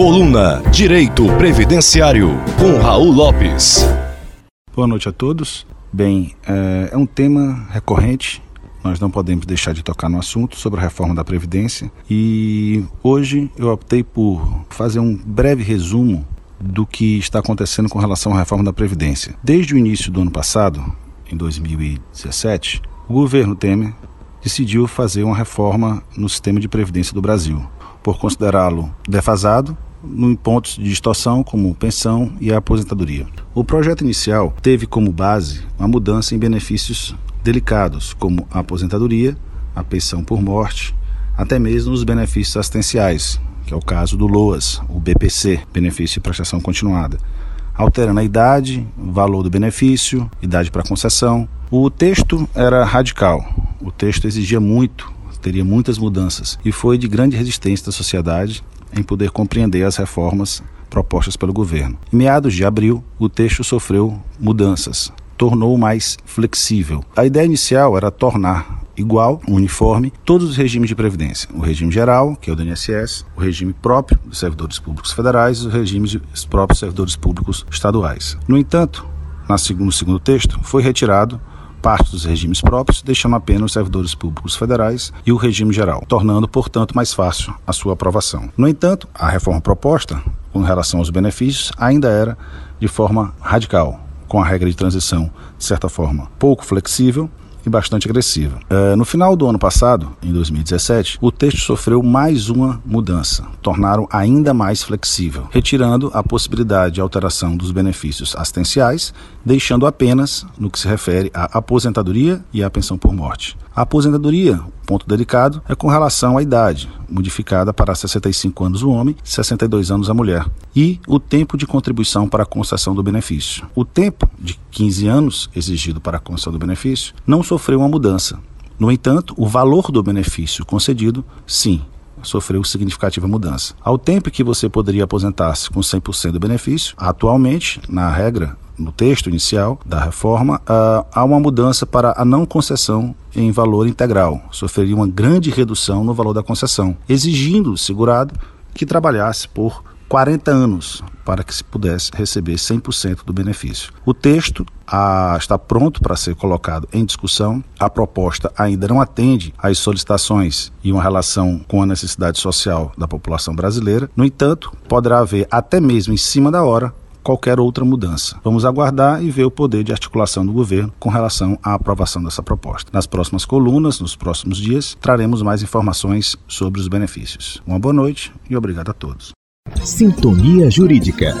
Coluna 0.00 0.62
Direito 0.70 1.26
Previdenciário, 1.36 2.30
com 2.58 2.78
Raul 2.78 3.12
Lopes. 3.12 3.86
Boa 4.74 4.86
noite 4.88 5.06
a 5.10 5.12
todos. 5.12 5.66
Bem, 5.92 6.34
é, 6.48 6.88
é 6.90 6.96
um 6.96 7.04
tema 7.04 7.66
recorrente 7.70 8.42
nós 8.82 8.98
não 8.98 9.10
podemos 9.10 9.44
deixar 9.44 9.74
de 9.74 9.82
tocar 9.82 10.08
no 10.08 10.18
assunto 10.18 10.56
sobre 10.56 10.80
a 10.80 10.82
reforma 10.84 11.14
da 11.14 11.22
Previdência 11.22 11.92
e 12.08 12.82
hoje 13.02 13.50
eu 13.58 13.68
optei 13.68 14.02
por 14.02 14.64
fazer 14.70 15.00
um 15.00 15.14
breve 15.14 15.62
resumo 15.62 16.26
do 16.58 16.86
que 16.86 17.18
está 17.18 17.40
acontecendo 17.40 17.90
com 17.90 17.98
relação 17.98 18.32
à 18.32 18.38
reforma 18.38 18.64
da 18.64 18.72
Previdência. 18.72 19.34
Desde 19.44 19.74
o 19.74 19.76
início 19.76 20.10
do 20.10 20.22
ano 20.22 20.30
passado, 20.30 20.82
em 21.30 21.36
2017, 21.36 22.80
o 23.06 23.12
governo 23.12 23.54
Temer 23.54 23.92
decidiu 24.42 24.86
fazer 24.86 25.24
uma 25.24 25.36
reforma 25.36 26.02
no 26.16 26.26
sistema 26.26 26.58
de 26.58 26.68
previdência 26.68 27.12
do 27.12 27.20
Brasil, 27.20 27.62
por 28.02 28.18
considerá-lo 28.18 28.90
defasado 29.06 29.76
em 30.04 30.34
pontos 30.34 30.76
de 30.76 30.84
distorção 30.84 31.42
como 31.42 31.74
pensão 31.74 32.32
e 32.40 32.52
aposentadoria. 32.52 33.26
O 33.54 33.64
projeto 33.64 34.02
inicial 34.02 34.54
teve 34.62 34.86
como 34.86 35.12
base 35.12 35.62
uma 35.78 35.88
mudança 35.88 36.34
em 36.34 36.38
benefícios 36.38 37.14
delicados, 37.42 38.12
como 38.14 38.46
a 38.50 38.60
aposentadoria, 38.60 39.36
a 39.74 39.82
pensão 39.82 40.22
por 40.22 40.42
morte, 40.42 40.94
até 41.36 41.58
mesmo 41.58 41.92
os 41.92 42.04
benefícios 42.04 42.56
assistenciais, 42.56 43.40
que 43.66 43.74
é 43.74 43.76
o 43.76 43.80
caso 43.80 44.16
do 44.16 44.26
LOAS, 44.26 44.80
o 44.88 44.98
BPC, 44.98 45.60
benefício 45.72 46.14
de 46.14 46.20
prestação 46.20 46.60
continuada, 46.60 47.18
alterando 47.74 48.20
a 48.20 48.24
idade, 48.24 48.86
valor 48.96 49.42
do 49.42 49.50
benefício, 49.50 50.30
idade 50.42 50.70
para 50.70 50.82
concessão. 50.82 51.48
O 51.70 51.88
texto 51.88 52.48
era 52.54 52.84
radical, 52.84 53.44
o 53.80 53.90
texto 53.90 54.26
exigia 54.26 54.60
muito, 54.60 55.10
teria 55.40 55.64
muitas 55.64 55.98
mudanças 55.98 56.58
e 56.64 56.70
foi 56.70 56.98
de 56.98 57.08
grande 57.08 57.36
resistência 57.36 57.86
da 57.86 57.92
sociedade 57.92 58.62
em 58.96 59.02
poder 59.02 59.30
compreender 59.30 59.84
as 59.84 59.96
reformas 59.96 60.62
propostas 60.88 61.36
pelo 61.36 61.52
governo. 61.52 61.98
Em 62.12 62.16
meados 62.16 62.54
de 62.54 62.64
abril, 62.64 63.02
o 63.18 63.28
texto 63.28 63.62
sofreu 63.62 64.20
mudanças, 64.38 65.12
tornou 65.38 65.78
mais 65.78 66.18
flexível. 66.24 67.04
A 67.16 67.24
ideia 67.24 67.46
inicial 67.46 67.96
era 67.96 68.10
tornar 68.10 68.80
igual, 68.96 69.40
uniforme, 69.48 70.12
todos 70.24 70.50
os 70.50 70.56
regimes 70.56 70.88
de 70.88 70.94
previdência. 70.94 71.48
O 71.54 71.60
regime 71.60 71.90
geral, 71.90 72.36
que 72.36 72.50
é 72.50 72.52
o 72.52 72.56
do 72.56 72.62
INSS, 72.62 73.24
o 73.36 73.40
regime 73.40 73.72
próprio 73.72 74.18
dos 74.24 74.38
servidores 74.38 74.78
públicos 74.78 75.12
federais 75.12 75.58
e 75.58 75.66
os 75.66 75.72
regimes 75.72 76.12
dos 76.14 76.44
próprios 76.44 76.80
servidores 76.80 77.16
públicos 77.16 77.64
estaduais. 77.70 78.36
No 78.46 78.58
entanto, 78.58 79.06
no 79.48 79.92
segundo 79.92 80.20
texto, 80.20 80.60
foi 80.62 80.82
retirado 80.82 81.40
parte 81.80 82.10
dos 82.10 82.24
regimes 82.24 82.60
próprios, 82.60 83.02
deixando 83.02 83.36
apenas 83.36 83.64
os 83.64 83.72
servidores 83.72 84.14
públicos 84.14 84.54
federais 84.54 85.12
e 85.26 85.32
o 85.32 85.36
regime 85.36 85.72
geral, 85.72 86.04
tornando, 86.06 86.46
portanto, 86.46 86.94
mais 86.94 87.12
fácil 87.12 87.54
a 87.66 87.72
sua 87.72 87.94
aprovação. 87.94 88.50
No 88.56 88.68
entanto, 88.68 89.08
a 89.14 89.28
reforma 89.28 89.60
proposta, 89.60 90.22
com 90.52 90.62
relação 90.62 91.00
aos 91.00 91.10
benefícios, 91.10 91.72
ainda 91.76 92.08
era 92.08 92.36
de 92.78 92.88
forma 92.88 93.34
radical, 93.40 94.00
com 94.28 94.40
a 94.40 94.46
regra 94.46 94.68
de 94.68 94.76
transição, 94.76 95.30
de 95.58 95.64
certa 95.64 95.88
forma, 95.88 96.28
pouco 96.38 96.64
flexível 96.64 97.28
e 97.64 97.70
bastante 97.70 98.08
agressiva. 98.08 98.58
Uh, 98.70 98.96
no 98.96 99.04
final 99.04 99.36
do 99.36 99.46
ano 99.46 99.58
passado, 99.58 100.12
em 100.22 100.32
2017, 100.32 101.18
o 101.20 101.30
texto 101.30 101.58
sofreu 101.58 102.02
mais 102.02 102.48
uma 102.48 102.80
mudança, 102.84 103.46
tornaram 103.62 104.08
ainda 104.10 104.52
mais 104.54 104.82
flexível, 104.82 105.48
retirando 105.50 106.10
a 106.14 106.22
possibilidade 106.22 106.94
de 106.94 107.00
alteração 107.00 107.56
dos 107.56 107.70
benefícios 107.70 108.34
assistenciais, 108.36 109.12
deixando 109.44 109.86
apenas 109.86 110.46
no 110.58 110.70
que 110.70 110.78
se 110.78 110.88
refere 110.88 111.30
à 111.34 111.58
aposentadoria 111.58 112.42
e 112.52 112.62
à 112.62 112.70
pensão 112.70 112.96
por 112.96 113.12
morte. 113.12 113.56
A 113.80 113.84
aposentadoria, 113.84 114.60
ponto 114.84 115.08
delicado, 115.08 115.62
é 115.66 115.74
com 115.74 115.88
relação 115.88 116.36
à 116.36 116.42
idade, 116.42 116.86
modificada 117.08 117.72
para 117.72 117.94
65 117.94 118.62
anos 118.62 118.82
o 118.82 118.90
homem, 118.90 119.16
62 119.24 119.90
anos 119.90 120.10
a 120.10 120.12
mulher, 120.12 120.46
e 120.76 121.00
o 121.08 121.18
tempo 121.18 121.56
de 121.56 121.66
contribuição 121.66 122.28
para 122.28 122.42
a 122.42 122.46
concessão 122.46 122.94
do 122.94 123.02
benefício. 123.02 123.66
O 123.74 123.82
tempo 123.82 124.28
de 124.38 124.60
15 124.70 125.08
anos 125.08 125.50
exigido 125.56 125.98
para 125.98 126.18
a 126.18 126.20
concessão 126.20 126.52
do 126.52 126.58
benefício 126.58 127.14
não 127.26 127.42
sofreu 127.42 127.78
uma 127.78 127.88
mudança. 127.88 128.38
No 128.78 128.92
entanto, 128.92 129.32
o 129.38 129.46
valor 129.46 129.90
do 129.90 130.02
benefício 130.02 130.62
concedido, 130.66 131.24
sim, 131.46 131.80
sofreu 132.22 132.62
significativa 132.62 133.26
mudança. 133.26 133.72
Ao 133.80 133.96
tempo 133.96 134.30
que 134.30 134.44
você 134.44 134.68
poderia 134.68 135.04
aposentar-se 135.04 135.70
com 135.70 135.80
100% 135.80 136.32
do 136.32 136.38
benefício, 136.38 136.94
atualmente, 136.98 137.80
na 137.88 138.10
regra, 138.10 138.58
no 138.80 138.92
texto 138.92 139.28
inicial 139.28 139.78
da 139.84 140.00
reforma, 140.00 140.60
uh, 140.62 141.06
há 141.12 141.24
uma 141.24 141.38
mudança 141.38 141.86
para 141.86 142.14
a 142.16 142.24
não 142.24 142.46
concessão 142.46 143.14
em 143.34 143.52
valor 143.52 143.86
integral. 143.86 144.40
Sofreria 144.50 144.96
uma 144.96 145.06
grande 145.06 145.50
redução 145.50 146.02
no 146.02 146.14
valor 146.14 146.32
da 146.32 146.42
concessão, 146.42 146.96
exigindo 147.08 147.72
o 147.72 147.78
segurado 147.78 148.34
que 148.74 148.86
trabalhasse 148.86 149.48
por 149.48 149.84
40 150.08 150.50
anos 150.50 151.02
para 151.24 151.44
que 151.44 151.54
se 151.54 151.62
pudesse 151.62 152.10
receber 152.12 152.54
100% 152.54 153.24
do 153.24 153.32
benefício. 153.32 153.92
O 154.04 154.12
texto 154.12 154.66
ah, 154.84 155.36
está 155.38 155.56
pronto 155.56 156.00
para 156.00 156.16
ser 156.16 156.34
colocado 156.34 156.88
em 156.92 157.04
discussão. 157.04 157.62
A 157.78 157.88
proposta 157.88 158.52
ainda 158.58 158.88
não 158.88 159.00
atende 159.00 159.54
às 159.56 159.78
solicitações 159.78 160.72
e 160.82 160.90
uma 160.90 161.00
relação 161.00 161.60
com 161.68 161.80
a 161.80 161.86
necessidade 161.86 162.40
social 162.40 162.90
da 162.98 163.06
população 163.06 163.54
brasileira. 163.54 164.10
No 164.16 164.24
entanto, 164.24 164.72
poderá 164.88 165.20
haver 165.20 165.46
até 165.48 165.80
mesmo 165.80 166.12
em 166.12 166.16
cima 166.16 166.50
da 166.50 166.64
hora 166.64 166.92
qualquer 167.22 167.60
outra 167.60 167.84
mudança. 167.84 168.38
Vamos 168.42 168.64
aguardar 168.64 169.22
e 169.22 169.30
ver 169.30 169.44
o 169.44 169.50
poder 169.50 169.84
de 169.84 169.92
articulação 169.92 170.44
do 170.44 170.52
governo 170.52 170.92
com 170.98 171.08
relação 171.08 171.58
à 171.62 171.74
aprovação 171.74 172.22
dessa 172.22 172.42
proposta. 172.42 172.90
Nas 172.92 173.06
próximas 173.06 173.44
colunas, 173.44 174.00
nos 174.00 174.16
próximos 174.16 174.58
dias, 174.58 174.96
traremos 175.00 175.42
mais 175.42 175.62
informações 175.62 176.36
sobre 176.46 176.80
os 176.80 176.88
benefícios. 176.88 177.62
Uma 177.66 177.78
boa 177.78 177.92
noite 177.92 178.32
e 178.48 178.56
obrigado 178.56 178.90
a 178.90 178.94
todos. 178.94 179.32
Sintonia 179.84 180.70
Jurídica. 180.70 181.40